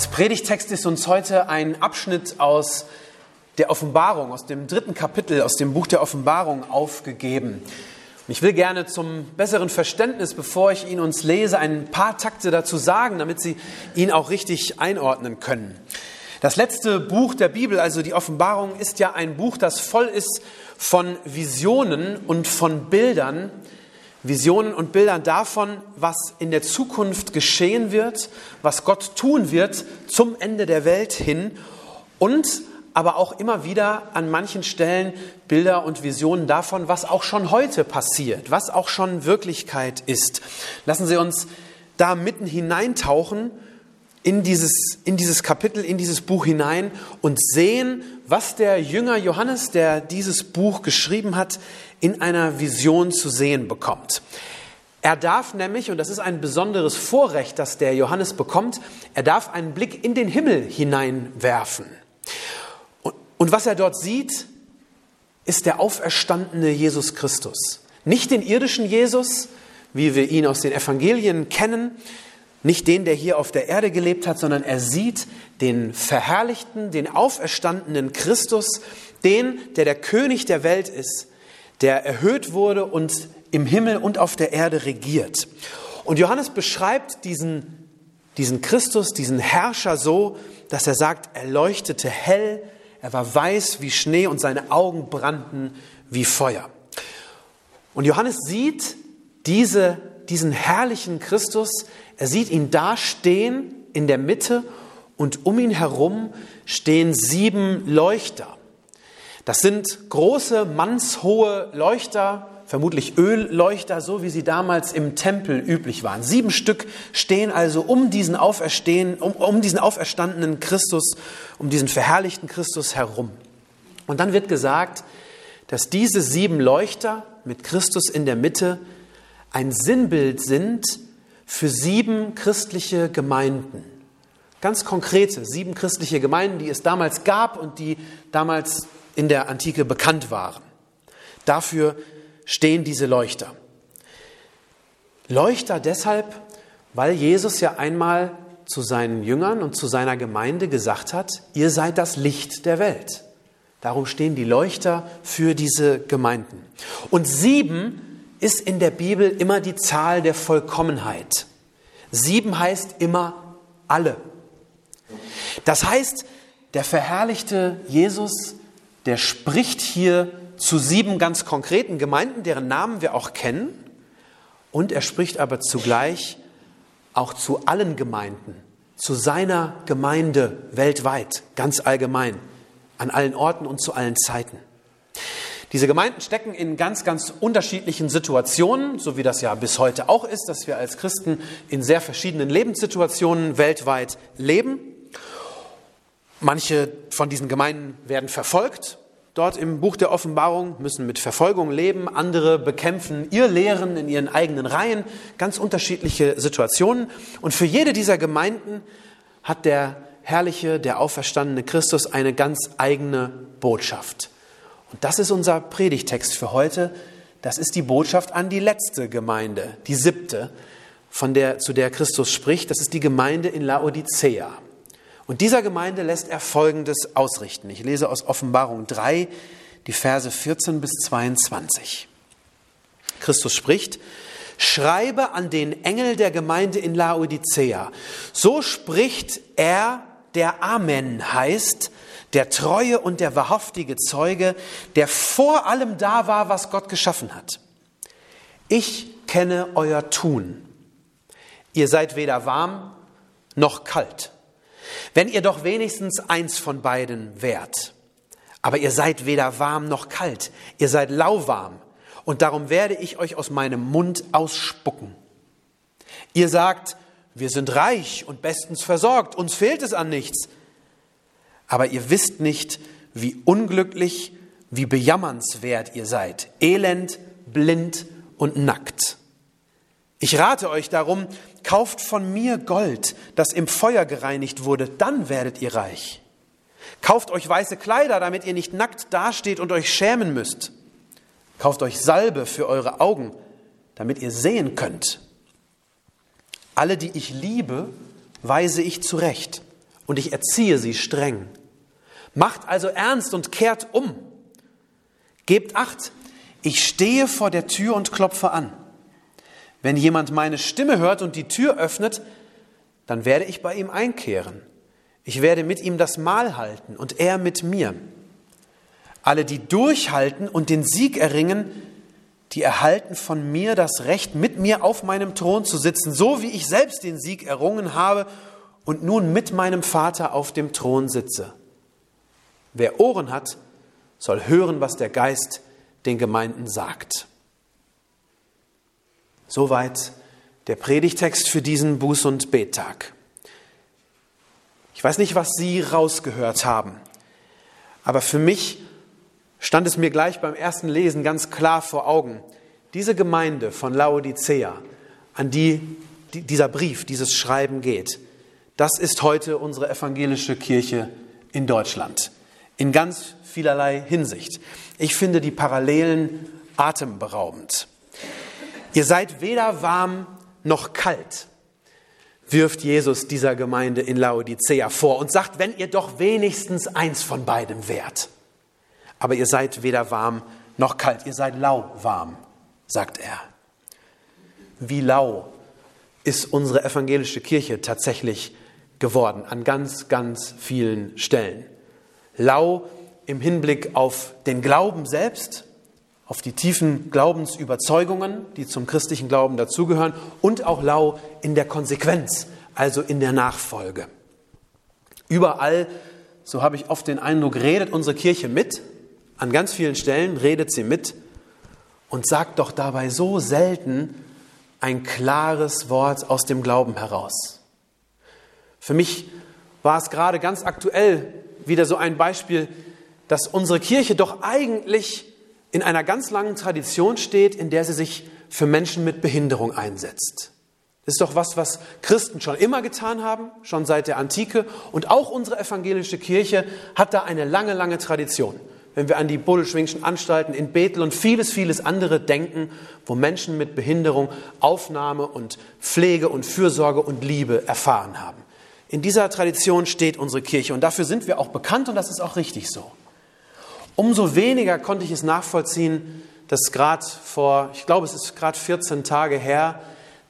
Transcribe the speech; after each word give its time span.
Als 0.00 0.08
Predigtext 0.08 0.72
ist 0.72 0.86
uns 0.86 1.08
heute 1.08 1.50
ein 1.50 1.82
Abschnitt 1.82 2.36
aus 2.40 2.86
der 3.58 3.68
Offenbarung, 3.68 4.32
aus 4.32 4.46
dem 4.46 4.66
dritten 4.66 4.94
Kapitel, 4.94 5.42
aus 5.42 5.56
dem 5.56 5.74
Buch 5.74 5.86
der 5.86 6.00
Offenbarung 6.00 6.64
aufgegeben. 6.70 7.60
Und 8.26 8.32
ich 8.32 8.40
will 8.40 8.54
gerne 8.54 8.86
zum 8.86 9.26
besseren 9.36 9.68
Verständnis, 9.68 10.32
bevor 10.32 10.72
ich 10.72 10.88
ihn 10.88 11.00
uns 11.00 11.22
lese, 11.22 11.58
ein 11.58 11.84
paar 11.90 12.16
Takte 12.16 12.50
dazu 12.50 12.78
sagen, 12.78 13.18
damit 13.18 13.42
Sie 13.42 13.58
ihn 13.94 14.10
auch 14.10 14.30
richtig 14.30 14.80
einordnen 14.80 15.38
können. 15.38 15.78
Das 16.40 16.56
letzte 16.56 16.98
Buch 16.98 17.34
der 17.34 17.50
Bibel, 17.50 17.78
also 17.78 18.00
die 18.00 18.14
Offenbarung, 18.14 18.78
ist 18.78 19.00
ja 19.00 19.12
ein 19.12 19.36
Buch, 19.36 19.58
das 19.58 19.80
voll 19.80 20.06
ist 20.06 20.40
von 20.78 21.18
Visionen 21.26 22.16
und 22.26 22.48
von 22.48 22.88
Bildern, 22.88 23.50
Visionen 24.22 24.74
und 24.74 24.92
Bildern 24.92 25.22
davon, 25.22 25.78
was 25.96 26.34
in 26.38 26.50
der 26.50 26.62
Zukunft 26.62 27.32
geschehen 27.32 27.90
wird, 27.90 28.28
was 28.62 28.84
Gott 28.84 29.16
tun 29.16 29.50
wird 29.50 29.84
zum 30.08 30.36
Ende 30.38 30.66
der 30.66 30.84
Welt 30.84 31.12
hin 31.12 31.52
und 32.18 32.62
aber 32.92 33.16
auch 33.16 33.38
immer 33.38 33.64
wieder 33.64 34.08
an 34.14 34.30
manchen 34.30 34.62
Stellen 34.62 35.12
Bilder 35.48 35.84
und 35.84 36.02
Visionen 36.02 36.46
davon, 36.46 36.88
was 36.88 37.04
auch 37.04 37.22
schon 37.22 37.50
heute 37.50 37.84
passiert, 37.84 38.50
was 38.50 38.68
auch 38.68 38.88
schon 38.88 39.24
Wirklichkeit 39.24 40.02
ist. 40.06 40.42
Lassen 40.86 41.06
Sie 41.06 41.16
uns 41.16 41.46
da 41.96 42.14
mitten 42.14 42.46
hineintauchen 42.46 43.52
in 44.22 44.42
dieses, 44.42 44.98
in 45.04 45.16
dieses 45.16 45.42
Kapitel, 45.42 45.84
in 45.84 45.96
dieses 45.96 46.20
Buch 46.20 46.44
hinein 46.44 46.90
und 47.22 47.40
sehen, 47.40 48.02
was 48.26 48.54
der 48.54 48.82
Jünger 48.82 49.16
Johannes, 49.16 49.70
der 49.70 50.00
dieses 50.00 50.44
Buch 50.44 50.82
geschrieben 50.82 51.36
hat, 51.36 51.58
in 52.00 52.20
einer 52.20 52.58
Vision 52.58 53.12
zu 53.12 53.30
sehen 53.30 53.68
bekommt. 53.68 54.22
Er 55.02 55.16
darf 55.16 55.54
nämlich, 55.54 55.90
und 55.90 55.96
das 55.96 56.10
ist 56.10 56.18
ein 56.18 56.40
besonderes 56.40 56.94
Vorrecht, 56.96 57.58
das 57.58 57.78
der 57.78 57.94
Johannes 57.94 58.34
bekommt, 58.34 58.80
er 59.14 59.22
darf 59.22 59.50
einen 59.50 59.72
Blick 59.72 60.04
in 60.04 60.14
den 60.14 60.28
Himmel 60.28 60.62
hineinwerfen. 60.62 61.86
Und, 63.38 63.52
was 63.52 63.64
er 63.64 63.74
dort 63.74 63.96
sieht, 63.96 64.46
ist 65.46 65.64
der 65.64 65.80
auferstandene 65.80 66.70
Jesus 66.70 67.14
Christus. 67.14 67.80
Nicht 68.04 68.30
den 68.30 68.42
irdischen 68.42 68.84
Jesus, 68.84 69.48
wie 69.94 70.14
wir 70.14 70.30
ihn 70.30 70.46
aus 70.46 70.60
den 70.60 70.72
Evangelien 70.72 71.48
kennen, 71.48 71.92
nicht 72.62 72.86
den, 72.86 73.06
der 73.06 73.14
hier 73.14 73.38
auf 73.38 73.50
der 73.50 73.68
Erde 73.68 73.90
gelebt 73.90 74.26
hat, 74.26 74.38
sondern 74.38 74.62
er 74.62 74.80
sieht 74.80 75.26
den 75.62 75.94
verherrlichten, 75.94 76.90
den 76.90 77.08
auferstandenen 77.08 78.12
Christus, 78.12 78.82
den, 79.24 79.58
der 79.76 79.86
der 79.86 79.94
König 79.94 80.44
der 80.44 80.62
Welt 80.62 80.90
ist, 80.90 81.29
der 81.80 82.04
erhöht 82.04 82.52
wurde 82.52 82.84
und 82.84 83.28
im 83.50 83.66
Himmel 83.66 83.96
und 83.96 84.18
auf 84.18 84.36
der 84.36 84.52
Erde 84.52 84.84
regiert. 84.84 85.48
Und 86.04 86.18
Johannes 86.18 86.50
beschreibt 86.50 87.24
diesen, 87.24 87.88
diesen 88.36 88.60
Christus, 88.60 89.12
diesen 89.12 89.38
Herrscher 89.38 89.96
so, 89.96 90.36
dass 90.68 90.86
er 90.86 90.94
sagt, 90.94 91.36
er 91.36 91.46
leuchtete 91.46 92.08
hell, 92.08 92.62
er 93.02 93.12
war 93.12 93.34
weiß 93.34 93.80
wie 93.80 93.90
Schnee 93.90 94.26
und 94.26 94.40
seine 94.40 94.70
Augen 94.70 95.08
brannten 95.08 95.74
wie 96.10 96.24
Feuer. 96.24 96.68
Und 97.94 98.04
Johannes 98.04 98.38
sieht 98.46 98.96
diese, 99.46 99.98
diesen 100.28 100.52
herrlichen 100.52 101.18
Christus, 101.18 101.86
er 102.16 102.26
sieht 102.26 102.50
ihn 102.50 102.70
da 102.70 102.96
stehen 102.96 103.74
in 103.92 104.06
der 104.06 104.18
Mitte 104.18 104.62
und 105.16 105.44
um 105.44 105.58
ihn 105.58 105.70
herum 105.70 106.32
stehen 106.66 107.14
sieben 107.14 107.86
Leuchter. 107.86 108.56
Das 109.50 109.58
sind 109.58 110.10
große, 110.10 110.64
mannshohe 110.64 111.70
Leuchter, 111.72 112.46
vermutlich 112.66 113.18
Ölleuchter, 113.18 114.00
so 114.00 114.22
wie 114.22 114.30
sie 114.30 114.44
damals 114.44 114.92
im 114.92 115.16
Tempel 115.16 115.58
üblich 115.58 116.04
waren. 116.04 116.22
Sieben 116.22 116.52
Stück 116.52 116.86
stehen 117.12 117.50
also 117.50 117.80
um 117.80 118.10
diesen, 118.10 118.36
Auferstehen, 118.36 119.14
um, 119.14 119.32
um 119.32 119.60
diesen 119.60 119.80
auferstandenen 119.80 120.60
Christus, 120.60 121.16
um 121.58 121.68
diesen 121.68 121.88
verherrlichten 121.88 122.48
Christus 122.48 122.94
herum. 122.94 123.32
Und 124.06 124.20
dann 124.20 124.32
wird 124.32 124.46
gesagt, 124.46 125.02
dass 125.66 125.90
diese 125.90 126.22
sieben 126.22 126.60
Leuchter 126.60 127.24
mit 127.44 127.64
Christus 127.64 128.08
in 128.08 128.26
der 128.26 128.36
Mitte 128.36 128.78
ein 129.50 129.72
Sinnbild 129.72 130.40
sind 130.40 130.86
für 131.44 131.68
sieben 131.68 132.36
christliche 132.36 133.08
Gemeinden. 133.08 133.84
Ganz 134.60 134.84
konkrete 134.84 135.44
sieben 135.44 135.74
christliche 135.74 136.20
Gemeinden, 136.20 136.60
die 136.60 136.68
es 136.68 136.82
damals 136.82 137.24
gab 137.24 137.60
und 137.60 137.80
die 137.80 137.96
damals 138.30 138.86
in 139.20 139.28
der 139.28 139.50
Antike 139.50 139.84
bekannt 139.84 140.30
waren. 140.30 140.62
Dafür 141.44 141.94
stehen 142.46 142.84
diese 142.84 143.04
Leuchter. 143.04 143.54
Leuchter 145.28 145.78
deshalb, 145.78 146.40
weil 146.94 147.12
Jesus 147.12 147.60
ja 147.60 147.76
einmal 147.76 148.32
zu 148.64 148.80
seinen 148.80 149.22
Jüngern 149.22 149.62
und 149.62 149.76
zu 149.76 149.88
seiner 149.88 150.16
Gemeinde 150.16 150.68
gesagt 150.68 151.12
hat, 151.12 151.42
ihr 151.52 151.68
seid 151.68 151.98
das 151.98 152.16
Licht 152.16 152.64
der 152.64 152.78
Welt. 152.78 153.24
Darum 153.82 154.06
stehen 154.06 154.36
die 154.36 154.44
Leuchter 154.44 155.06
für 155.22 155.54
diese 155.54 155.98
Gemeinden. 155.98 156.64
Und 157.10 157.26
sieben 157.26 158.24
ist 158.40 158.62
in 158.62 158.78
der 158.78 158.90
Bibel 158.90 159.28
immer 159.28 159.60
die 159.60 159.74
Zahl 159.74 160.22
der 160.22 160.34
Vollkommenheit. 160.34 161.44
Sieben 162.10 162.58
heißt 162.58 162.96
immer 163.00 163.58
alle. 163.86 164.16
Das 165.66 165.84
heißt, 165.84 166.24
der 166.72 166.84
verherrlichte 166.84 167.80
Jesus 167.86 168.54
der 169.06 169.16
spricht 169.16 169.80
hier 169.80 170.30
zu 170.56 170.78
sieben 170.78 171.18
ganz 171.18 171.44
konkreten 171.44 171.98
Gemeinden, 171.98 172.42
deren 172.42 172.68
Namen 172.68 173.00
wir 173.00 173.14
auch 173.14 173.32
kennen. 173.32 173.70
Und 174.72 174.92
er 174.92 175.00
spricht 175.00 175.38
aber 175.38 175.60
zugleich 175.60 176.36
auch 177.12 177.34
zu 177.34 177.66
allen 177.66 177.96
Gemeinden, 177.96 178.54
zu 178.96 179.14
seiner 179.14 179.74
Gemeinde 179.86 180.58
weltweit, 180.72 181.42
ganz 181.56 181.80
allgemein, 181.80 182.38
an 182.98 183.10
allen 183.10 183.34
Orten 183.34 183.66
und 183.66 183.80
zu 183.80 183.94
allen 183.94 184.16
Zeiten. 184.16 184.58
Diese 185.72 185.86
Gemeinden 185.86 186.20
stecken 186.20 186.52
in 186.52 186.76
ganz, 186.76 187.04
ganz 187.04 187.32
unterschiedlichen 187.40 188.08
Situationen, 188.08 188.98
so 188.98 189.16
wie 189.16 189.22
das 189.22 189.40
ja 189.40 189.54
bis 189.54 189.78
heute 189.78 190.08
auch 190.08 190.24
ist, 190.24 190.46
dass 190.48 190.66
wir 190.66 190.76
als 190.76 190.98
Christen 190.98 191.40
in 191.68 191.82
sehr 191.82 192.00
verschiedenen 192.00 192.50
Lebenssituationen 192.50 193.56
weltweit 193.56 194.18
leben. 194.36 194.80
Manche 196.40 196.90
von 197.10 197.28
diesen 197.28 197.48
Gemeinden 197.48 197.96
werden 198.06 198.28
verfolgt. 198.28 198.98
Dort 199.34 199.56
im 199.56 199.80
Buch 199.80 199.96
der 199.96 200.10
Offenbarung 200.10 200.76
müssen 200.80 201.06
mit 201.06 201.18
Verfolgung 201.18 201.70
leben. 201.70 202.08
Andere 202.08 202.58
bekämpfen 202.58 203.28
ihr 203.30 203.46
Lehren 203.46 203.96
in 203.96 204.08
ihren 204.08 204.28
eigenen 204.28 204.66
Reihen. 204.66 205.04
Ganz 205.38 205.58
unterschiedliche 205.58 206.40
Situationen. 206.40 207.10
Und 207.40 207.52
für 207.52 207.66
jede 207.66 207.92
dieser 207.92 208.18
Gemeinden 208.18 208.82
hat 209.42 209.64
der 209.64 209.96
herrliche, 210.22 210.80
der 210.80 210.98
auferstandene 210.98 211.62
Christus 211.62 212.06
eine 212.06 212.32
ganz 212.32 212.70
eigene 212.78 213.30
Botschaft. 213.60 214.30
Und 214.92 215.04
das 215.04 215.18
ist 215.18 215.30
unser 215.30 215.60
Predigtext 215.60 216.36
für 216.36 216.52
heute. 216.52 216.92
Das 217.42 217.58
ist 217.58 217.74
die 217.74 217.82
Botschaft 217.82 218.32
an 218.32 218.48
die 218.48 218.60
letzte 218.60 219.08
Gemeinde, 219.08 219.76
die 219.86 219.94
siebte, 219.94 220.50
von 221.08 221.34
der, 221.34 221.58
zu 221.58 221.72
der 221.72 221.90
Christus 221.90 222.32
spricht. 222.32 222.70
Das 222.70 222.80
ist 222.80 222.92
die 222.92 223.00
Gemeinde 223.00 223.48
in 223.48 223.62
Laodicea. 223.62 224.50
Und 225.30 225.42
dieser 225.42 225.62
Gemeinde 225.62 226.02
lässt 226.02 226.26
er 226.26 226.40
Folgendes 226.40 227.14
ausrichten. 227.14 227.70
Ich 227.70 227.84
lese 227.84 228.08
aus 228.08 228.26
Offenbarung 228.26 228.88
3 228.88 229.28
die 229.86 229.92
Verse 229.92 230.28
14 230.28 230.80
bis 230.80 230.90
22. 231.04 232.08
Christus 233.20 233.54
spricht, 233.54 234.00
Schreibe 234.58 235.30
an 235.30 235.48
den 235.48 235.84
Engel 235.84 236.16
der 236.16 236.32
Gemeinde 236.32 236.80
in 236.80 236.96
Laodicea. 236.96 237.92
So 238.32 238.60
spricht 238.60 239.40
er, 239.54 240.02
der 240.34 240.64
Amen 240.64 241.32
heißt, 241.32 241.92
der 242.32 242.50
treue 242.50 242.98
und 242.98 243.20
der 243.20 243.36
wahrhaftige 243.36 243.94
Zeuge, 243.94 244.56
der 244.96 245.06
vor 245.06 245.68
allem 245.68 245.96
da 245.96 246.26
war, 246.26 246.48
was 246.48 246.70
Gott 246.70 246.88
geschaffen 246.88 247.36
hat. 247.36 247.60
Ich 248.66 249.06
kenne 249.28 249.68
euer 249.76 250.10
Tun. 250.10 250.66
Ihr 251.72 251.86
seid 251.86 252.16
weder 252.16 252.46
warm 252.46 252.96
noch 253.54 253.84
kalt. 253.84 254.32
Wenn 255.14 255.28
ihr 255.28 255.42
doch 255.42 255.64
wenigstens 255.64 256.20
eins 256.28 256.58
von 256.58 256.82
beiden 256.82 257.40
wärt. 257.42 257.94
Aber 258.62 258.78
ihr 258.78 258.90
seid 258.90 259.26
weder 259.26 259.58
warm 259.58 259.88
noch 259.88 260.08
kalt, 260.08 260.50
ihr 260.78 260.88
seid 260.88 261.10
lauwarm, 261.10 261.80
und 262.24 262.42
darum 262.42 262.68
werde 262.68 262.94
ich 262.94 263.18
euch 263.18 263.34
aus 263.34 263.50
meinem 263.50 263.80
Mund 263.80 264.24
ausspucken. 264.32 265.14
Ihr 266.34 266.48
sagt, 266.48 266.96
wir 267.34 267.48
sind 267.48 267.74
reich 267.74 268.26
und 268.26 268.42
bestens 268.42 268.82
versorgt, 268.82 269.34
uns 269.34 269.54
fehlt 269.54 269.82
es 269.82 269.94
an 269.94 270.10
nichts. 270.10 270.48
aber 271.70 271.86
ihr 271.86 272.10
wisst 272.10 272.40
nicht, 272.40 272.80
wie 273.14 273.40
unglücklich, 273.44 274.32
wie 274.70 274.86
bejammernswert 274.86 275.94
ihr 275.94 276.04
seid, 276.04 276.50
elend, 276.60 277.18
blind 277.46 278.06
und 278.36 278.56
nackt. 278.56 279.18
Ich 280.18 280.38
rate 280.38 280.68
euch 280.68 280.90
darum, 280.90 281.26
kauft 281.62 282.00
von 282.00 282.32
mir 282.32 282.58
Gold, 282.58 283.14
das 283.34 283.52
im 283.52 283.66
Feuer 283.66 284.04
gereinigt 284.04 284.64
wurde, 284.64 284.88
dann 284.88 285.28
werdet 285.28 285.60
ihr 285.62 285.74
reich. 285.74 286.20
Kauft 287.02 287.30
euch 287.30 287.48
weiße 287.48 287.76
Kleider, 287.76 288.20
damit 288.20 288.44
ihr 288.44 288.54
nicht 288.54 288.72
nackt 288.72 289.12
dasteht 289.12 289.60
und 289.60 289.72
euch 289.72 289.92
schämen 289.92 290.34
müsst. 290.34 290.72
Kauft 291.58 291.82
euch 291.82 292.00
Salbe 292.00 292.46
für 292.46 292.68
eure 292.68 293.00
Augen, 293.00 293.34
damit 293.94 294.20
ihr 294.20 294.30
sehen 294.30 294.74
könnt. 294.74 295.20
Alle, 296.74 296.96
die 296.96 297.10
ich 297.14 297.30
liebe, 297.30 297.88
weise 298.42 298.82
ich 298.82 299.02
zurecht 299.02 299.62
und 300.06 300.18
ich 300.18 300.32
erziehe 300.32 300.78
sie 300.78 300.94
streng. 300.94 301.48
Macht 302.34 302.68
also 302.68 302.88
ernst 302.88 303.34
und 303.34 303.52
kehrt 303.52 303.88
um. 303.92 304.14
Gebt 305.46 305.76
acht, 305.76 306.12
ich 306.62 306.84
stehe 306.84 307.26
vor 307.26 307.50
der 307.50 307.66
Tür 307.66 307.94
und 307.94 308.12
klopfe 308.12 308.52
an. 308.52 308.72
Wenn 309.82 309.96
jemand 309.96 310.30
meine 310.30 310.58
Stimme 310.58 310.98
hört 310.98 311.22
und 311.22 311.36
die 311.36 311.48
Tür 311.48 311.76
öffnet, 311.78 312.22
dann 313.06 313.24
werde 313.24 313.44
ich 313.44 313.62
bei 313.62 313.74
ihm 313.74 313.90
einkehren. 313.90 314.62
Ich 315.24 315.42
werde 315.42 315.64
mit 315.64 315.80
ihm 315.80 315.98
das 315.98 316.18
Mahl 316.18 316.56
halten 316.56 316.96
und 316.96 317.20
er 317.20 317.38
mit 317.38 317.62
mir. 317.62 317.94
Alle, 319.22 319.44
die 319.44 319.58
durchhalten 319.58 320.48
und 320.48 320.70
den 320.70 320.84
Sieg 320.84 321.16
erringen, 321.16 321.70
die 322.52 322.62
erhalten 322.62 323.14
von 323.14 323.52
mir 323.52 323.74
das 323.74 324.04
Recht, 324.04 324.34
mit 324.34 324.58
mir 324.58 324.82
auf 324.82 325.02
meinem 325.02 325.34
Thron 325.34 325.64
zu 325.64 325.78
sitzen, 325.78 326.12
so 326.12 326.42
wie 326.42 326.50
ich 326.50 326.66
selbst 326.66 327.04
den 327.04 327.20
Sieg 327.20 327.46
errungen 327.46 327.94
habe 327.94 328.26
und 328.84 329.04
nun 329.04 329.32
mit 329.32 329.52
meinem 329.52 329.82
Vater 329.82 330.34
auf 330.34 330.52
dem 330.52 330.72
Thron 330.72 331.08
sitze. 331.08 331.52
Wer 332.72 332.98
Ohren 332.98 333.30
hat, 333.30 333.56
soll 334.18 334.46
hören, 334.46 334.80
was 334.80 334.96
der 334.96 335.10
Geist 335.10 335.62
den 336.06 336.18
Gemeinden 336.18 336.68
sagt. 336.68 337.26
Soweit 339.50 340.12
der 340.68 340.76
Predigtext 340.76 341.48
für 341.48 341.60
diesen 341.60 341.98
Buß- 341.98 342.24
und 342.24 342.52
Bettag. 342.52 343.12
Ich 344.94 345.02
weiß 345.02 345.18
nicht, 345.18 345.34
was 345.34 345.48
Sie 345.56 345.80
rausgehört 345.80 346.64
haben, 346.64 346.94
aber 348.04 348.20
für 348.20 348.38
mich 348.38 348.78
stand 349.58 349.88
es 349.88 349.96
mir 349.96 350.10
gleich 350.10 350.40
beim 350.40 350.54
ersten 350.54 350.88
Lesen 350.88 351.24
ganz 351.24 351.50
klar 351.50 351.82
vor 351.82 352.06
Augen. 352.06 352.40
Diese 352.94 353.16
Gemeinde 353.16 353.72
von 353.72 353.92
Laodicea, 353.92 354.80
an 355.34 355.50
die 355.50 355.80
dieser 356.32 356.68
Brief, 356.68 357.04
dieses 357.04 357.34
Schreiben 357.34 357.80
geht, 357.80 358.20
das 358.76 359.00
ist 359.00 359.22
heute 359.22 359.58
unsere 359.58 359.90
evangelische 359.90 360.54
Kirche 360.54 361.10
in 361.50 361.66
Deutschland. 361.66 362.30
In 362.76 362.92
ganz 362.92 363.34
vielerlei 363.42 364.00
Hinsicht. 364.00 364.60
Ich 364.96 365.16
finde 365.16 365.40
die 365.40 365.50
Parallelen 365.50 366.46
atemberaubend. 366.76 367.88
Ihr 368.92 369.04
seid 369.04 369.40
weder 369.40 369.82
warm 369.82 370.26
noch 370.64 370.92
kalt, 370.92 371.46
wirft 372.48 372.82
Jesus 372.82 373.28
dieser 373.28 373.54
Gemeinde 373.54 374.00
in 374.00 374.16
Laodicea 374.16 374.88
vor 374.88 375.18
und 375.18 375.30
sagt, 375.30 375.58
wenn 375.58 375.76
ihr 375.76 375.88
doch 375.88 376.18
wenigstens 376.18 376.88
eins 376.88 377.22
von 377.22 377.44
beidem 377.44 377.88
wärt. 377.88 378.28
Aber 379.18 379.34
ihr 379.34 379.46
seid 379.46 379.82
weder 379.82 380.10
warm 380.10 380.42
noch 380.76 380.96
kalt, 380.96 381.26
ihr 381.26 381.34
seid 381.34 381.56
lauwarm, 381.56 382.36
sagt 382.86 383.18
er. 383.18 383.38
Wie 384.80 385.00
lau 385.00 385.52
ist 386.24 386.46
unsere 386.46 386.84
evangelische 386.84 387.40
Kirche 387.40 387.80
tatsächlich 387.80 388.56
geworden 388.98 389.44
an 389.44 389.64
ganz, 389.64 390.08
ganz 390.08 390.54
vielen 390.58 391.16
Stellen. 391.16 391.64
Lau 392.36 392.88
im 393.26 393.40
Hinblick 393.40 393.90
auf 393.94 394.34
den 394.46 394.62
Glauben 394.62 395.06
selbst, 395.06 395.64
auf 396.30 396.42
die 396.42 396.52
tiefen 396.52 397.10
Glaubensüberzeugungen, 397.10 398.46
die 398.54 398.64
zum 398.64 398.86
christlichen 398.86 399.26
Glauben 399.26 399.56
dazugehören, 399.56 400.12
und 400.40 400.64
auch 400.64 400.80
lau 400.80 401.18
in 401.42 401.56
der 401.56 401.64
Konsequenz, 401.64 402.46
also 402.76 403.02
in 403.02 403.18
der 403.18 403.32
Nachfolge. 403.32 404.06
Überall, 405.28 405.88
so 406.44 406.62
habe 406.62 406.76
ich 406.76 406.88
oft 406.88 407.08
den 407.08 407.18
Eindruck, 407.18 407.56
redet 407.56 407.92
unsere 407.92 408.14
Kirche 408.14 408.46
mit, 408.46 408.80
an 409.38 409.50
ganz 409.50 409.72
vielen 409.72 409.96
Stellen 409.96 410.36
redet 410.36 410.72
sie 410.72 410.84
mit 410.84 411.16
und 412.10 412.28
sagt 412.28 412.60
doch 412.60 412.70
dabei 412.70 413.08
so 413.08 413.40
selten 413.40 414.14
ein 414.78 415.02
klares 415.02 415.88
Wort 415.88 416.30
aus 416.30 416.44
dem 416.44 416.62
Glauben 416.62 416.96
heraus. 416.96 417.58
Für 418.78 418.94
mich 418.94 419.28
war 419.82 419.98
es 419.98 420.10
gerade 420.10 420.38
ganz 420.38 420.62
aktuell 420.62 421.34
wieder 421.66 421.86
so 421.86 421.96
ein 421.96 422.16
Beispiel, 422.16 422.68
dass 423.26 423.48
unsere 423.48 423.80
Kirche 423.80 424.14
doch 424.14 424.42
eigentlich 424.42 425.26
in 425.72 425.82
einer 425.82 426.04
ganz 426.04 426.30
langen 426.30 426.56
Tradition 426.56 427.16
steht, 427.16 427.54
in 427.54 427.70
der 427.70 427.84
sie 427.84 427.92
sich 427.92 428.24
für 428.48 428.66
Menschen 428.66 429.04
mit 429.04 429.20
Behinderung 429.20 429.72
einsetzt. 429.72 430.50
Das 431.06 431.14
ist 431.14 431.20
doch 431.20 431.34
was, 431.34 431.56
was 431.56 431.80
Christen 432.02 432.40
schon 432.40 432.56
immer 432.56 432.82
getan 432.82 433.22
haben, 433.22 433.50
schon 433.62 433.86
seit 433.86 434.06
der 434.06 434.16
Antike. 434.16 434.66
Und 434.92 435.10
auch 435.10 435.30
unsere 435.30 435.58
evangelische 435.58 436.18
Kirche 436.18 436.64
hat 436.94 437.14
da 437.14 437.22
eine 437.22 437.44
lange, 437.44 437.74
lange 437.74 437.98
Tradition. 437.98 438.60
Wenn 438.94 439.08
wir 439.08 439.16
an 439.16 439.28
die 439.28 439.38
Bodelschwingschen 439.38 440.04
Anstalten 440.04 440.52
in 440.52 440.72
Bethel 440.72 441.02
und 441.02 441.14
vieles, 441.14 441.52
vieles 441.52 441.84
andere 441.84 442.20
denken, 442.20 442.70
wo 443.06 443.14
Menschen 443.14 443.56
mit 443.56 443.74
Behinderung 443.74 444.28
Aufnahme 444.58 445.26
und 445.26 445.58
Pflege 445.80 446.28
und 446.28 446.44
Fürsorge 446.44 447.00
und 447.00 447.24
Liebe 447.24 447.66
erfahren 447.66 448.20
haben. 448.20 448.42
In 448.88 449.02
dieser 449.02 449.30
Tradition 449.30 449.86
steht 449.86 450.16
unsere 450.16 450.42
Kirche 450.42 450.74
und 450.74 450.80
dafür 450.80 451.04
sind 451.04 451.28
wir 451.28 451.38
auch 451.38 451.48
bekannt 451.48 451.88
und 451.88 451.94
das 451.94 452.10
ist 452.10 452.20
auch 452.20 452.34
richtig 452.34 452.68
so. 452.68 452.90
Umso 454.00 454.34
weniger 454.34 454.78
konnte 454.78 455.04
ich 455.04 455.10
es 455.10 455.22
nachvollziehen, 455.22 456.22
dass 456.48 456.72
gerade 456.72 457.04
vor, 457.04 457.68
ich 457.74 457.84
glaube, 457.84 458.06
es 458.06 458.14
ist 458.14 458.34
gerade 458.34 458.58
14 458.58 459.04
Tage 459.04 459.36
her, 459.36 459.80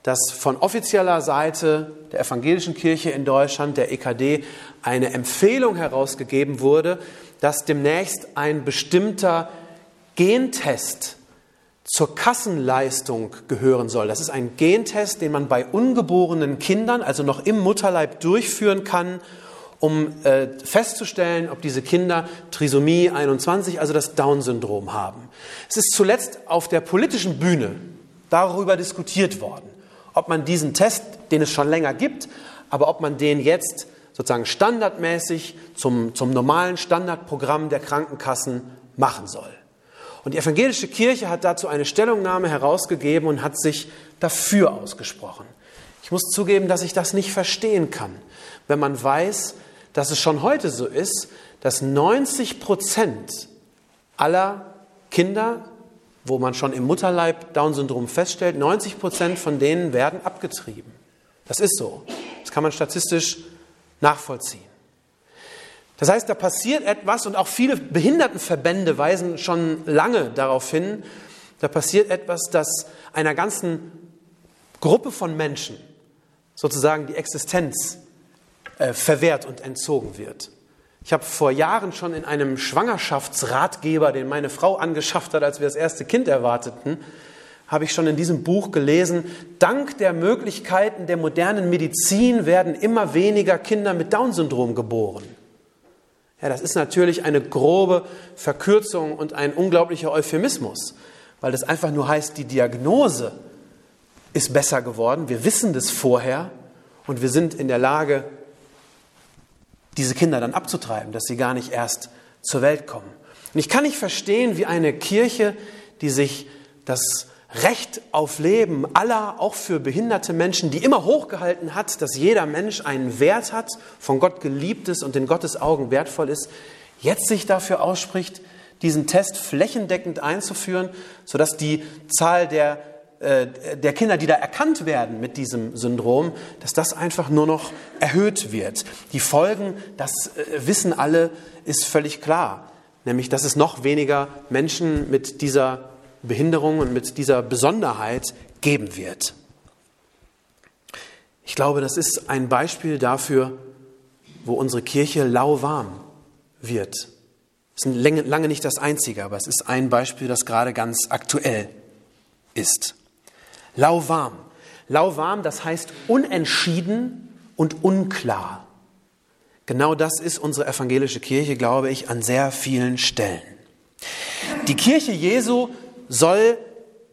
dass 0.02 0.32
von 0.32 0.56
offizieller 0.56 1.20
Seite 1.20 1.92
der 2.10 2.18
evangelischen 2.18 2.74
Kirche 2.74 3.10
in 3.10 3.24
Deutschland, 3.24 3.76
der 3.76 3.92
EKD, 3.92 4.42
eine 4.82 5.12
Empfehlung 5.12 5.76
herausgegeben 5.76 6.58
wurde, 6.58 6.98
dass 7.40 7.64
demnächst 7.64 8.30
ein 8.34 8.64
bestimmter 8.64 9.50
Gentest 10.16 11.14
zur 11.84 12.16
Kassenleistung 12.16 13.36
gehören 13.46 13.88
soll. 13.88 14.08
Das 14.08 14.18
ist 14.18 14.30
ein 14.30 14.56
Gentest, 14.56 15.20
den 15.20 15.30
man 15.30 15.46
bei 15.46 15.64
ungeborenen 15.64 16.58
Kindern, 16.58 17.02
also 17.02 17.22
noch 17.22 17.46
im 17.46 17.60
Mutterleib, 17.60 18.18
durchführen 18.18 18.82
kann, 18.82 19.20
um 19.80 20.24
äh, 20.24 20.46
festzustellen, 20.62 21.48
ob 21.48 21.62
diese 21.62 21.82
Kinder 21.82 22.28
Trisomie 22.50 23.10
21, 23.10 23.80
also 23.80 23.92
das 23.92 24.14
Down-Syndrom 24.14 24.92
haben. 24.92 25.28
Es 25.68 25.78
ist 25.78 25.92
zuletzt 25.94 26.40
auf 26.46 26.68
der 26.68 26.80
politischen 26.80 27.38
Bühne 27.38 27.76
darüber 28.28 28.76
diskutiert 28.76 29.40
worden, 29.40 29.68
ob 30.14 30.28
man 30.28 30.44
diesen 30.44 30.74
Test, 30.74 31.02
den 31.30 31.42
es 31.42 31.50
schon 31.50 31.68
länger 31.68 31.94
gibt, 31.94 32.28
aber 32.68 32.88
ob 32.88 33.00
man 33.00 33.16
den 33.16 33.40
jetzt 33.40 33.86
sozusagen 34.12 34.44
standardmäßig 34.44 35.56
zum, 35.74 36.14
zum 36.14 36.30
normalen 36.30 36.76
Standardprogramm 36.76 37.70
der 37.70 37.80
Krankenkassen 37.80 38.62
machen 38.96 39.26
soll. 39.26 39.48
Und 40.24 40.34
die 40.34 40.38
evangelische 40.38 40.88
Kirche 40.88 41.30
hat 41.30 41.44
dazu 41.44 41.68
eine 41.68 41.86
Stellungnahme 41.86 42.50
herausgegeben 42.50 43.26
und 43.26 43.42
hat 43.42 43.58
sich 43.58 43.90
dafür 44.20 44.72
ausgesprochen. 44.72 45.46
Ich 46.02 46.12
muss 46.12 46.22
zugeben, 46.30 46.68
dass 46.68 46.82
ich 46.82 46.92
das 46.92 47.14
nicht 47.14 47.32
verstehen 47.32 47.90
kann, 47.90 48.14
wenn 48.68 48.78
man 48.78 49.02
weiß, 49.02 49.54
dass 49.92 50.10
es 50.10 50.18
schon 50.18 50.42
heute 50.42 50.70
so 50.70 50.86
ist, 50.86 51.28
dass 51.60 51.82
90 51.82 52.60
Prozent 52.60 53.48
aller 54.16 54.74
Kinder, 55.10 55.64
wo 56.24 56.38
man 56.38 56.54
schon 56.54 56.72
im 56.72 56.84
Mutterleib 56.84 57.52
Down-Syndrom 57.54 58.08
feststellt, 58.08 58.56
90 58.56 58.98
Prozent 58.98 59.38
von 59.38 59.58
denen 59.58 59.92
werden 59.92 60.20
abgetrieben. 60.24 60.92
Das 61.46 61.58
ist 61.58 61.76
so. 61.76 62.02
Das 62.42 62.52
kann 62.52 62.62
man 62.62 62.72
statistisch 62.72 63.38
nachvollziehen. 64.00 64.70
Das 65.98 66.08
heißt, 66.08 66.28
da 66.28 66.34
passiert 66.34 66.84
etwas 66.84 67.26
und 67.26 67.36
auch 67.36 67.46
viele 67.46 67.76
Behindertenverbände 67.76 68.96
weisen 68.96 69.36
schon 69.36 69.84
lange 69.84 70.30
darauf 70.30 70.70
hin, 70.70 71.02
da 71.60 71.68
passiert 71.68 72.10
etwas, 72.10 72.48
das 72.50 72.86
einer 73.12 73.34
ganzen 73.34 73.92
Gruppe 74.80 75.12
von 75.12 75.36
Menschen 75.36 75.76
sozusagen 76.54 77.06
die 77.06 77.16
Existenz 77.16 77.98
äh, 78.80 78.94
verwehrt 78.94 79.44
und 79.44 79.60
entzogen 79.60 80.16
wird. 80.16 80.50
Ich 81.04 81.12
habe 81.12 81.22
vor 81.22 81.50
Jahren 81.50 81.92
schon 81.92 82.14
in 82.14 82.24
einem 82.24 82.56
Schwangerschaftsratgeber, 82.56 84.10
den 84.10 84.26
meine 84.26 84.48
Frau 84.48 84.76
angeschafft 84.76 85.34
hat, 85.34 85.42
als 85.42 85.60
wir 85.60 85.66
das 85.66 85.76
erste 85.76 86.06
Kind 86.06 86.28
erwarteten, 86.28 86.96
habe 87.68 87.84
ich 87.84 87.92
schon 87.92 88.06
in 88.06 88.16
diesem 88.16 88.42
Buch 88.42 88.72
gelesen, 88.72 89.24
dank 89.58 89.98
der 89.98 90.14
Möglichkeiten 90.14 91.06
der 91.06 91.18
modernen 91.18 91.68
Medizin 91.68 92.46
werden 92.46 92.74
immer 92.74 93.12
weniger 93.12 93.58
Kinder 93.58 93.92
mit 93.92 94.14
Down-Syndrom 94.14 94.74
geboren. 94.74 95.24
Ja, 96.40 96.48
das 96.48 96.62
ist 96.62 96.74
natürlich 96.74 97.22
eine 97.24 97.42
grobe 97.42 98.06
Verkürzung 98.34 99.14
und 99.14 99.34
ein 99.34 99.52
unglaublicher 99.52 100.10
Euphemismus, 100.10 100.94
weil 101.42 101.52
das 101.52 101.64
einfach 101.64 101.90
nur 101.90 102.08
heißt, 102.08 102.38
die 102.38 102.44
Diagnose 102.44 103.32
ist 104.32 104.54
besser 104.54 104.80
geworden, 104.80 105.28
wir 105.28 105.44
wissen 105.44 105.74
das 105.74 105.90
vorher 105.90 106.50
und 107.06 107.20
wir 107.20 107.28
sind 107.28 107.52
in 107.52 107.68
der 107.68 107.78
Lage, 107.78 108.24
diese 110.00 110.14
Kinder 110.14 110.40
dann 110.40 110.54
abzutreiben, 110.54 111.12
dass 111.12 111.24
sie 111.24 111.36
gar 111.36 111.52
nicht 111.52 111.72
erst 111.72 112.08
zur 112.40 112.62
Welt 112.62 112.86
kommen. 112.86 113.08
Und 113.52 113.60
ich 113.60 113.68
kann 113.68 113.82
nicht 113.82 113.96
verstehen, 113.96 114.56
wie 114.56 114.64
eine 114.64 114.94
Kirche, 114.94 115.54
die 116.00 116.08
sich 116.08 116.46
das 116.86 117.26
Recht 117.62 118.00
auf 118.10 118.38
Leben 118.38 118.86
aller, 118.94 119.40
auch 119.40 119.54
für 119.54 119.78
behinderte 119.78 120.32
Menschen, 120.32 120.70
die 120.70 120.78
immer 120.78 121.04
hochgehalten 121.04 121.74
hat, 121.74 122.00
dass 122.00 122.16
jeder 122.16 122.46
Mensch 122.46 122.80
einen 122.80 123.20
Wert 123.20 123.52
hat, 123.52 123.68
von 123.98 124.20
Gott 124.20 124.40
geliebt 124.40 124.88
ist 124.88 125.02
und 125.02 125.16
in 125.16 125.26
Gottes 125.26 125.60
Augen 125.60 125.90
wertvoll 125.90 126.30
ist, 126.30 126.48
jetzt 127.00 127.28
sich 127.28 127.44
dafür 127.44 127.82
ausspricht, 127.82 128.40
diesen 128.80 129.06
Test 129.06 129.36
flächendeckend 129.36 130.22
einzuführen, 130.22 130.88
sodass 131.26 131.58
die 131.58 131.84
Zahl 132.08 132.48
der, 132.48 132.78
der 133.20 133.92
Kinder, 133.92 134.16
die 134.16 134.26
da 134.26 134.34
erkannt 134.34 134.86
werden 134.86 135.20
mit 135.20 135.36
diesem 135.36 135.76
Syndrom, 135.76 136.32
dass 136.60 136.72
das 136.72 136.94
einfach 136.94 137.28
nur 137.28 137.46
noch 137.46 137.70
erhöht 138.00 138.50
wird. 138.50 138.84
Die 139.12 139.20
Folgen, 139.20 139.74
das 139.98 140.30
äh, 140.36 140.66
wissen 140.66 140.98
alle, 140.98 141.30
ist 141.66 141.84
völlig 141.84 142.22
klar, 142.22 142.72
nämlich 143.04 143.28
dass 143.28 143.44
es 143.44 143.56
noch 143.56 143.84
weniger 143.84 144.28
Menschen 144.48 145.10
mit 145.10 145.42
dieser 145.42 145.90
Behinderung 146.22 146.78
und 146.78 146.94
mit 146.94 147.18
dieser 147.18 147.42
Besonderheit 147.42 148.34
geben 148.62 148.96
wird. 148.96 149.34
Ich 151.44 151.54
glaube, 151.54 151.82
das 151.82 151.98
ist 151.98 152.30
ein 152.30 152.48
Beispiel 152.48 152.98
dafür, 152.98 153.58
wo 154.46 154.54
unsere 154.54 154.80
Kirche 154.80 155.24
lauwarm 155.24 156.00
wird. 156.62 156.94
Es 157.76 157.84
ist 157.84 157.94
lange 157.96 158.48
nicht 158.48 158.64
das 158.64 158.78
einzige, 158.78 159.24
aber 159.24 159.36
es 159.36 159.46
ist 159.46 159.68
ein 159.68 159.90
Beispiel, 159.90 160.28
das 160.28 160.46
gerade 160.46 160.72
ganz 160.72 161.08
aktuell 161.10 161.68
ist. 162.54 162.94
Lauwarm. 163.76 164.32
Lauwarm, 164.88 165.42
das 165.42 165.64
heißt 165.64 165.92
unentschieden 166.08 167.28
und 167.56 167.84
unklar. 167.84 168.66
Genau 169.66 169.94
das 169.94 170.18
ist 170.20 170.38
unsere 170.38 170.66
evangelische 170.66 171.20
Kirche, 171.20 171.56
glaube 171.56 171.90
ich, 171.90 172.10
an 172.10 172.22
sehr 172.22 172.50
vielen 172.50 172.98
Stellen. 172.98 173.40
Die 174.66 174.74
Kirche 174.74 175.12
Jesu 175.12 175.68
soll 176.08 176.58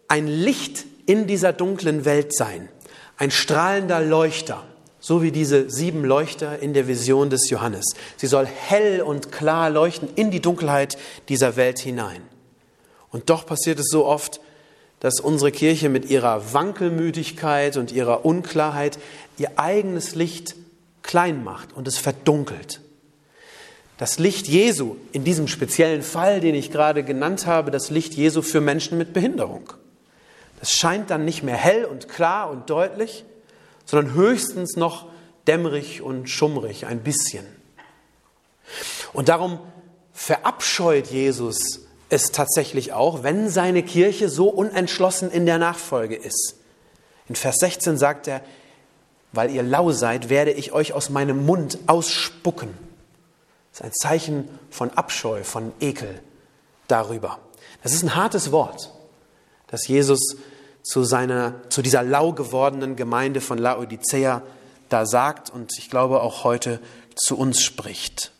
ein 0.07 0.27
Licht 0.27 0.85
in 1.05 1.27
dieser 1.27 1.53
dunklen 1.53 2.05
Welt 2.05 2.35
sein, 2.35 2.69
ein 3.17 3.29
strahlender 3.29 4.01
Leuchter, 4.01 4.63
so 4.99 5.21
wie 5.21 5.31
diese 5.31 5.69
sieben 5.69 6.03
Leuchter 6.03 6.59
in 6.59 6.73
der 6.73 6.87
Vision 6.87 7.29
des 7.29 7.49
Johannes. 7.49 7.85
Sie 8.15 8.27
soll 8.27 8.45
hell 8.45 9.01
und 9.01 9.31
klar 9.31 9.69
leuchten 9.69 10.09
in 10.15 10.31
die 10.31 10.41
Dunkelheit 10.41 10.97
dieser 11.29 11.55
Welt 11.55 11.77
hinein. 11.79 12.23
Und 13.11 13.29
doch 13.29 13.45
passiert 13.45 13.79
es 13.79 13.87
so 13.89 14.05
oft, 14.05 14.41
dass 14.99 15.19
unsere 15.19 15.51
Kirche 15.51 15.89
mit 15.89 16.09
ihrer 16.09 16.53
Wankelmütigkeit 16.53 17.77
und 17.77 17.91
ihrer 17.91 18.25
Unklarheit 18.25 18.97
ihr 19.37 19.59
eigenes 19.59 20.15
Licht 20.15 20.55
klein 21.03 21.43
macht 21.43 21.73
und 21.73 21.87
es 21.87 21.97
verdunkelt. 21.97 22.81
Das 23.97 24.19
Licht 24.19 24.47
Jesu, 24.47 24.95
in 25.11 25.23
diesem 25.23 25.47
speziellen 25.47 26.03
Fall, 26.03 26.39
den 26.39 26.53
ich 26.53 26.71
gerade 26.71 27.03
genannt 27.03 27.47
habe, 27.47 27.71
das 27.71 27.89
Licht 27.89 28.13
Jesu 28.13 28.41
für 28.41 28.61
Menschen 28.61 28.97
mit 28.97 29.13
Behinderung. 29.13 29.73
Das 30.59 30.71
scheint 30.71 31.09
dann 31.09 31.25
nicht 31.25 31.43
mehr 31.43 31.55
hell 31.55 31.85
und 31.85 32.07
klar 32.07 32.49
und 32.49 32.69
deutlich, 32.69 33.25
sondern 33.85 34.13
höchstens 34.13 34.75
noch 34.75 35.07
dämmerig 35.47 36.01
und 36.01 36.29
schummrig 36.29 36.85
ein 36.85 37.01
bisschen. 37.01 37.45
Und 39.13 39.29
darum 39.29 39.59
verabscheut 40.13 41.07
Jesus 41.07 41.86
es 42.09 42.31
tatsächlich 42.31 42.93
auch, 42.93 43.23
wenn 43.23 43.49
seine 43.49 43.83
Kirche 43.83 44.29
so 44.29 44.49
unentschlossen 44.49 45.31
in 45.31 45.45
der 45.45 45.57
Nachfolge 45.57 46.15
ist. 46.15 46.55
In 47.27 47.35
Vers 47.35 47.57
16 47.59 47.97
sagt 47.97 48.27
er, 48.27 48.41
weil 49.33 49.51
ihr 49.51 49.63
lau 49.63 49.91
seid, 49.91 50.29
werde 50.29 50.51
ich 50.51 50.71
euch 50.71 50.93
aus 50.93 51.09
meinem 51.09 51.45
Mund 51.45 51.79
ausspucken. 51.87 52.69
Das 53.71 53.81
ist 53.81 53.85
ein 53.85 53.93
Zeichen 53.93 54.59
von 54.69 54.91
Abscheu, 54.91 55.43
von 55.43 55.73
Ekel 55.81 56.21
darüber. 56.87 57.39
Das 57.83 57.93
ist 57.93 58.03
ein 58.03 58.15
hartes 58.15 58.51
Wort, 58.51 58.91
das 59.67 59.87
Jesus 59.87 60.37
zu, 60.81 61.03
seiner, 61.03 61.55
zu 61.69 61.81
dieser 61.81 62.03
lau 62.03 62.31
gewordenen 62.31 62.95
Gemeinde 62.95 63.41
von 63.41 63.57
Laodicea 63.57 64.41
da 64.89 65.05
sagt 65.05 65.49
und 65.49 65.77
ich 65.77 65.89
glaube 65.89 66.21
auch 66.21 66.45
heute 66.45 66.79
zu 67.15 67.37
uns 67.37 67.61
spricht. 67.61 68.31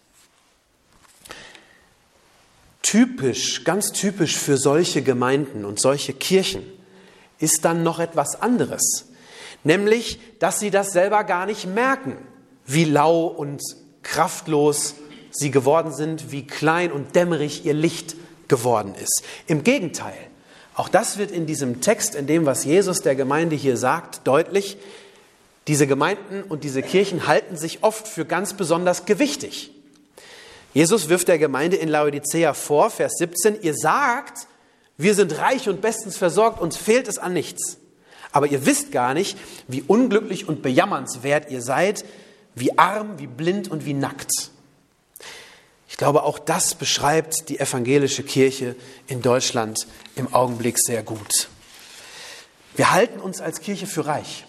Typisch, 2.87 3.65
ganz 3.65 3.91
typisch 3.91 4.37
für 4.37 4.55
solche 4.55 5.01
Gemeinden 5.01 5.65
und 5.65 5.77
solche 5.77 6.13
Kirchen 6.13 6.63
ist 7.37 7.65
dann 7.65 7.83
noch 7.83 7.99
etwas 7.99 8.41
anderes, 8.41 9.07
nämlich, 9.65 10.21
dass 10.39 10.61
sie 10.61 10.71
das 10.71 10.93
selber 10.93 11.25
gar 11.25 11.47
nicht 11.47 11.65
merken, 11.65 12.15
wie 12.65 12.85
lau 12.85 13.25
und 13.25 13.61
kraftlos 14.03 14.95
sie 15.31 15.51
geworden 15.51 15.93
sind, 15.93 16.31
wie 16.31 16.47
klein 16.47 16.93
und 16.93 17.13
dämmerig 17.13 17.65
ihr 17.65 17.73
Licht 17.73 18.15
geworden 18.47 18.95
ist. 18.95 19.21
Im 19.47 19.65
Gegenteil, 19.65 20.17
auch 20.73 20.87
das 20.87 21.17
wird 21.17 21.31
in 21.31 21.45
diesem 21.45 21.81
Text, 21.81 22.15
in 22.15 22.25
dem, 22.25 22.45
was 22.45 22.63
Jesus 22.63 23.01
der 23.01 23.15
Gemeinde 23.15 23.57
hier 23.57 23.75
sagt, 23.75 24.25
deutlich. 24.25 24.77
Diese 25.67 25.87
Gemeinden 25.87 26.41
und 26.41 26.63
diese 26.63 26.81
Kirchen 26.83 27.27
halten 27.27 27.57
sich 27.57 27.83
oft 27.83 28.07
für 28.07 28.23
ganz 28.23 28.53
besonders 28.53 29.03
gewichtig. 29.03 29.73
Jesus 30.77 31.09
wirft 31.09 31.27
der 31.27 31.39
Gemeinde 31.39 31.75
in 31.75 31.89
Laodicea 31.89 32.53
vor, 32.53 32.91
Vers 32.91 33.13
17, 33.17 33.63
ihr 33.63 33.73
sagt, 33.73 34.45
wir 34.95 35.15
sind 35.15 35.35
reich 35.39 35.67
und 35.67 35.81
bestens 35.81 36.17
versorgt, 36.17 36.61
uns 36.61 36.77
fehlt 36.77 37.07
es 37.07 37.17
an 37.17 37.33
nichts. 37.33 37.79
Aber 38.31 38.45
ihr 38.45 38.63
wisst 38.67 38.91
gar 38.91 39.15
nicht, 39.15 39.39
wie 39.67 39.81
unglücklich 39.81 40.47
und 40.47 40.61
bejammernswert 40.61 41.49
ihr 41.49 41.63
seid, 41.63 42.05
wie 42.53 42.77
arm, 42.77 43.17
wie 43.17 43.25
blind 43.25 43.71
und 43.71 43.85
wie 43.85 43.95
nackt. 43.95 44.29
Ich 45.89 45.97
glaube, 45.97 46.21
auch 46.21 46.37
das 46.37 46.75
beschreibt 46.75 47.49
die 47.49 47.59
evangelische 47.59 48.21
Kirche 48.21 48.75
in 49.07 49.23
Deutschland 49.23 49.87
im 50.15 50.31
Augenblick 50.31 50.77
sehr 50.77 51.01
gut. 51.01 51.49
Wir 52.75 52.91
halten 52.91 53.19
uns 53.19 53.41
als 53.41 53.61
Kirche 53.61 53.87
für 53.87 54.05
reich. 54.05 54.45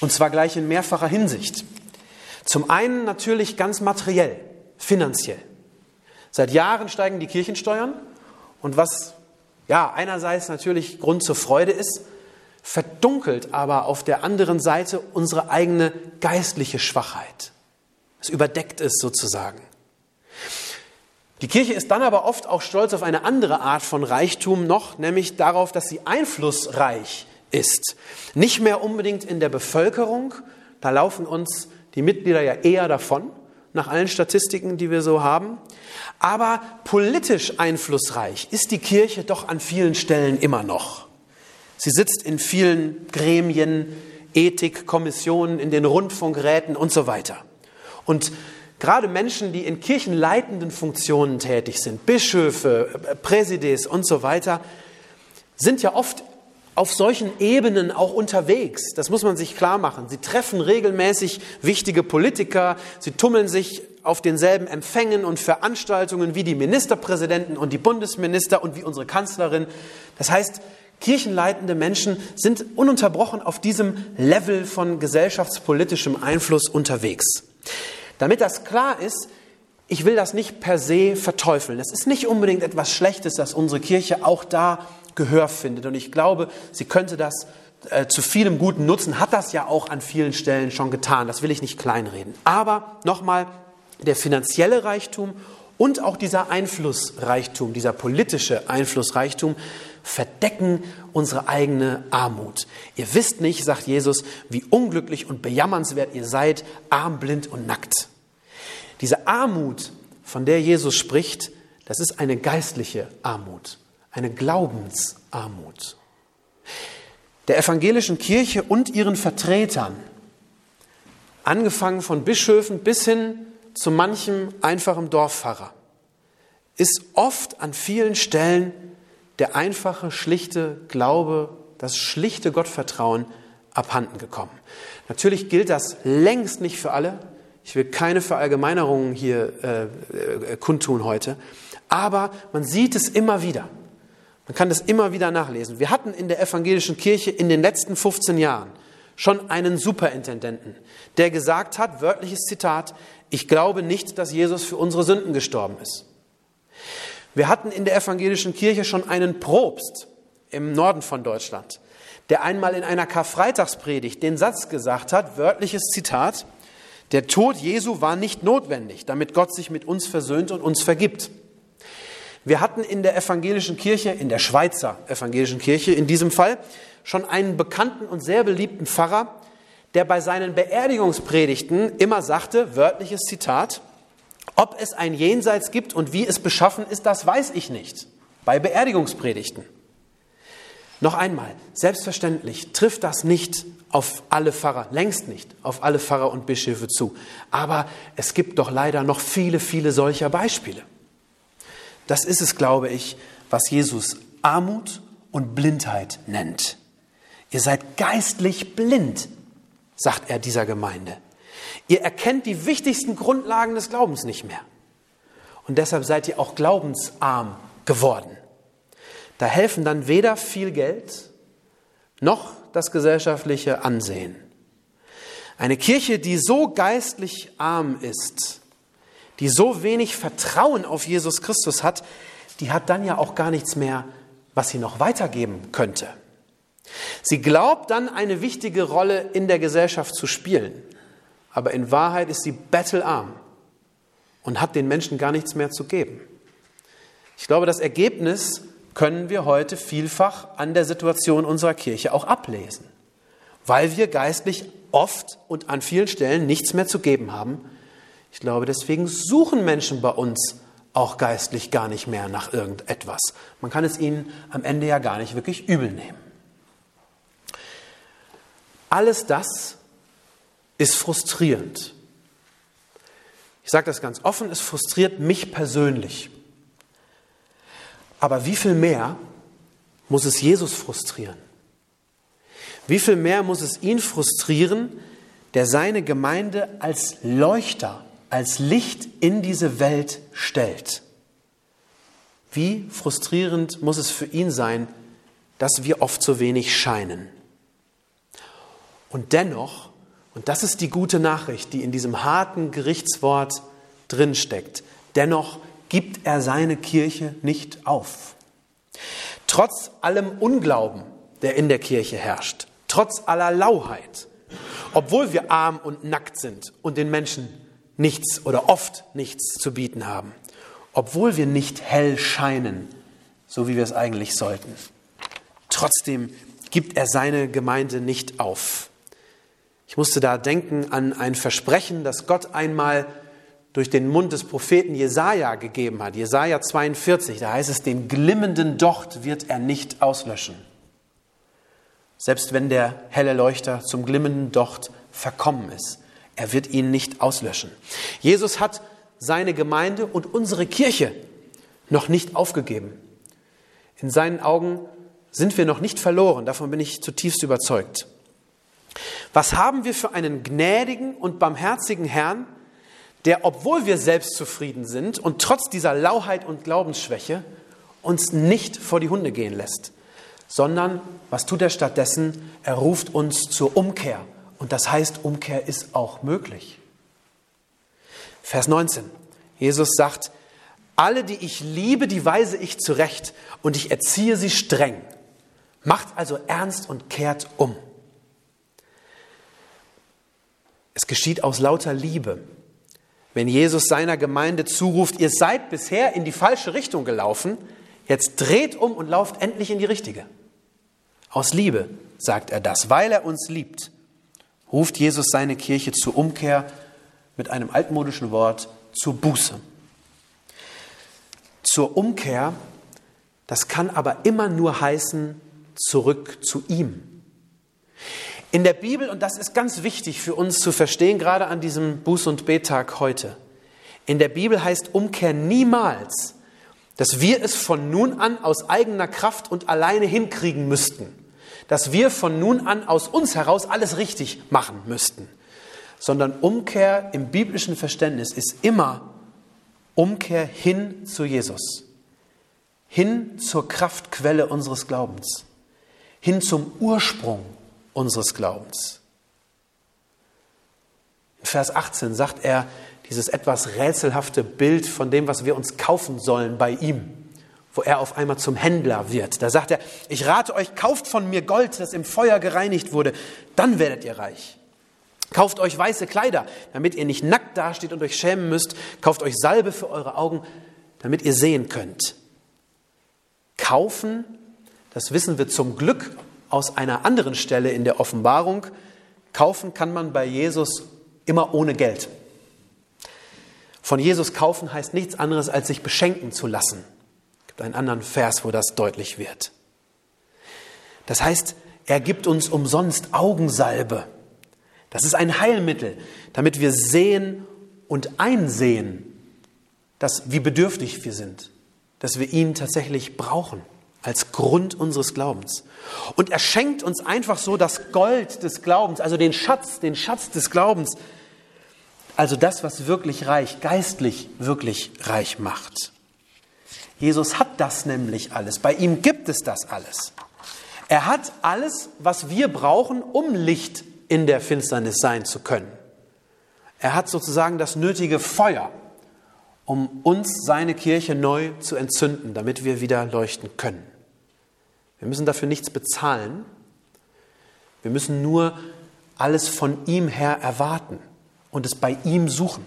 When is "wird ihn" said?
346.52-346.90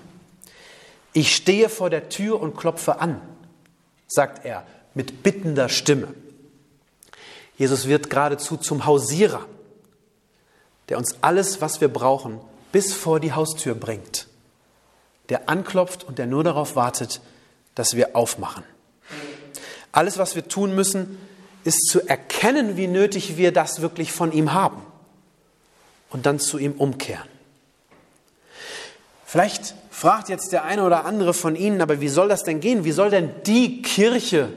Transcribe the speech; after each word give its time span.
Ich 1.13 1.35
stehe 1.35 1.69
vor 1.69 1.89
der 1.89 2.09
Tür 2.09 2.41
und 2.41 2.57
klopfe 2.57 2.99
an, 2.99 3.21
sagt 4.09 4.45
er 4.45 4.65
mit 4.93 5.23
bittender 5.23 5.69
Stimme. 5.69 6.13
Jesus 7.57 7.87
wird 7.87 8.09
geradezu 8.09 8.57
zum 8.57 8.85
Hausierer 8.85 9.45
der 10.89 10.97
uns 10.97 11.17
alles, 11.21 11.61
was 11.61 11.81
wir 11.81 11.87
brauchen, 11.87 12.39
bis 12.71 12.93
vor 12.93 13.19
die 13.19 13.33
Haustür 13.33 13.75
bringt, 13.75 14.27
der 15.29 15.47
anklopft 15.47 16.03
und 16.03 16.17
der 16.17 16.25
nur 16.25 16.43
darauf 16.43 16.75
wartet, 16.75 17.21
dass 17.75 17.95
wir 17.95 18.15
aufmachen. 18.15 18.63
Alles, 19.91 20.17
was 20.17 20.35
wir 20.35 20.47
tun 20.47 20.75
müssen, 20.75 21.17
ist 21.63 21.87
zu 21.87 22.07
erkennen, 22.07 22.75
wie 22.77 22.87
nötig 22.87 23.37
wir 23.37 23.51
das 23.51 23.81
wirklich 23.81 24.11
von 24.11 24.31
ihm 24.31 24.53
haben 24.53 24.81
und 26.09 26.25
dann 26.25 26.39
zu 26.39 26.57
ihm 26.57 26.73
umkehren. 26.73 27.27
Vielleicht 29.29 29.75
fragt 29.91 30.27
jetzt 30.29 30.53
der 30.53 30.63
eine 30.63 30.83
oder 30.83 31.05
andere 31.05 31.35
von 31.35 31.55
Ihnen, 31.55 31.81
aber 31.81 32.01
wie 32.01 32.09
soll 32.09 32.29
das 32.29 32.41
denn 32.41 32.61
gehen? 32.61 32.83
Wie 32.83 32.91
soll 32.91 33.11
denn 33.11 33.29
die 33.45 33.83
Kirche, 33.83 34.51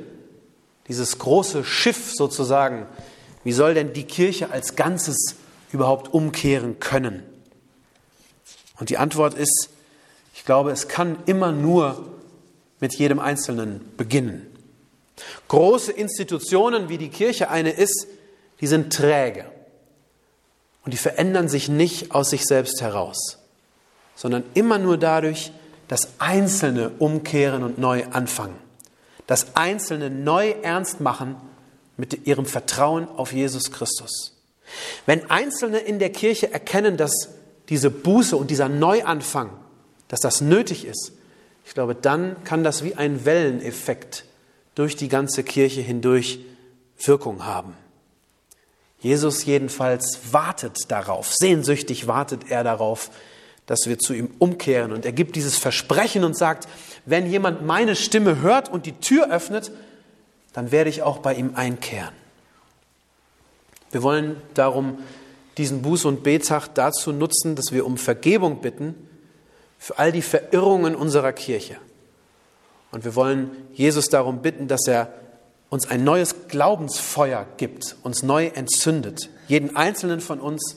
dieses 0.88 1.18
große 1.18 1.62
Schiff 1.62 2.14
sozusagen, 2.14 2.86
wie 3.44 3.52
soll 3.52 3.74
denn 3.74 3.92
die 3.92 4.04
Kirche 4.04 4.50
als 4.50 4.74
Ganzes 4.74 5.36
überhaupt 5.72 6.14
umkehren 6.14 6.80
können? 6.80 7.22
Und 8.80 8.88
die 8.88 8.96
Antwort 8.96 9.34
ist, 9.34 9.68
ich 10.34 10.46
glaube, 10.46 10.70
es 10.70 10.88
kann 10.88 11.18
immer 11.26 11.52
nur 11.52 12.06
mit 12.80 12.94
jedem 12.94 13.18
Einzelnen 13.18 13.82
beginnen. 13.98 14.46
Große 15.48 15.92
Institutionen, 15.92 16.88
wie 16.88 16.96
die 16.96 17.10
Kirche 17.10 17.50
eine 17.50 17.72
ist, 17.72 18.06
die 18.62 18.66
sind 18.66 18.90
träge. 18.90 19.44
Und 20.82 20.94
die 20.94 20.98
verändern 20.98 21.50
sich 21.50 21.68
nicht 21.68 22.12
aus 22.12 22.30
sich 22.30 22.46
selbst 22.46 22.80
heraus, 22.80 23.41
sondern 24.14 24.44
immer 24.54 24.78
nur 24.78 24.98
dadurch, 24.98 25.52
dass 25.88 26.08
Einzelne 26.18 26.90
umkehren 26.98 27.62
und 27.62 27.78
neu 27.78 28.04
anfangen. 28.12 28.56
Dass 29.26 29.56
Einzelne 29.56 30.10
neu 30.10 30.54
ernst 30.62 31.00
machen 31.00 31.36
mit 31.96 32.26
ihrem 32.26 32.46
Vertrauen 32.46 33.08
auf 33.08 33.32
Jesus 33.32 33.70
Christus. 33.70 34.36
Wenn 35.06 35.30
Einzelne 35.30 35.78
in 35.78 35.98
der 35.98 36.10
Kirche 36.10 36.52
erkennen, 36.52 36.96
dass 36.96 37.28
diese 37.68 37.90
Buße 37.90 38.36
und 38.36 38.50
dieser 38.50 38.68
Neuanfang, 38.68 39.50
dass 40.08 40.20
das 40.20 40.40
nötig 40.40 40.84
ist, 40.84 41.12
ich 41.64 41.74
glaube, 41.74 41.94
dann 41.94 42.42
kann 42.44 42.64
das 42.64 42.82
wie 42.82 42.94
ein 42.94 43.24
Welleneffekt 43.24 44.24
durch 44.74 44.96
die 44.96 45.08
ganze 45.08 45.44
Kirche 45.44 45.80
hindurch 45.80 46.40
Wirkung 46.98 47.44
haben. 47.44 47.76
Jesus 48.98 49.44
jedenfalls 49.44 50.18
wartet 50.30 50.90
darauf, 50.90 51.32
sehnsüchtig 51.34 52.06
wartet 52.06 52.50
er 52.50 52.62
darauf, 52.62 53.10
dass 53.66 53.86
wir 53.86 53.98
zu 53.98 54.12
ihm 54.14 54.30
umkehren. 54.38 54.92
Und 54.92 55.04
er 55.04 55.12
gibt 55.12 55.36
dieses 55.36 55.56
Versprechen 55.56 56.24
und 56.24 56.36
sagt, 56.36 56.68
wenn 57.06 57.30
jemand 57.30 57.64
meine 57.64 57.96
Stimme 57.96 58.40
hört 58.40 58.68
und 58.68 58.86
die 58.86 58.92
Tür 58.92 59.30
öffnet, 59.30 59.72
dann 60.52 60.72
werde 60.72 60.90
ich 60.90 61.02
auch 61.02 61.18
bei 61.18 61.34
ihm 61.34 61.52
einkehren. 61.54 62.14
Wir 63.90 64.02
wollen 64.02 64.36
darum 64.54 64.98
diesen 65.58 65.84
Buß- 65.84 66.06
und 66.06 66.22
Betag 66.22 66.68
dazu 66.74 67.12
nutzen, 67.12 67.56
dass 67.56 67.72
wir 67.72 67.84
um 67.84 67.98
Vergebung 67.98 68.60
bitten 68.60 68.94
für 69.78 69.98
all 69.98 70.12
die 70.12 70.22
Verirrungen 70.22 70.94
unserer 70.94 71.32
Kirche. 71.32 71.76
Und 72.90 73.04
wir 73.04 73.14
wollen 73.14 73.50
Jesus 73.72 74.08
darum 74.08 74.42
bitten, 74.42 74.68
dass 74.68 74.86
er 74.86 75.12
uns 75.70 75.88
ein 75.88 76.04
neues 76.04 76.48
Glaubensfeuer 76.48 77.46
gibt, 77.56 77.96
uns 78.02 78.22
neu 78.22 78.46
entzündet, 78.48 79.30
jeden 79.48 79.74
einzelnen 79.74 80.20
von 80.20 80.40
uns 80.40 80.76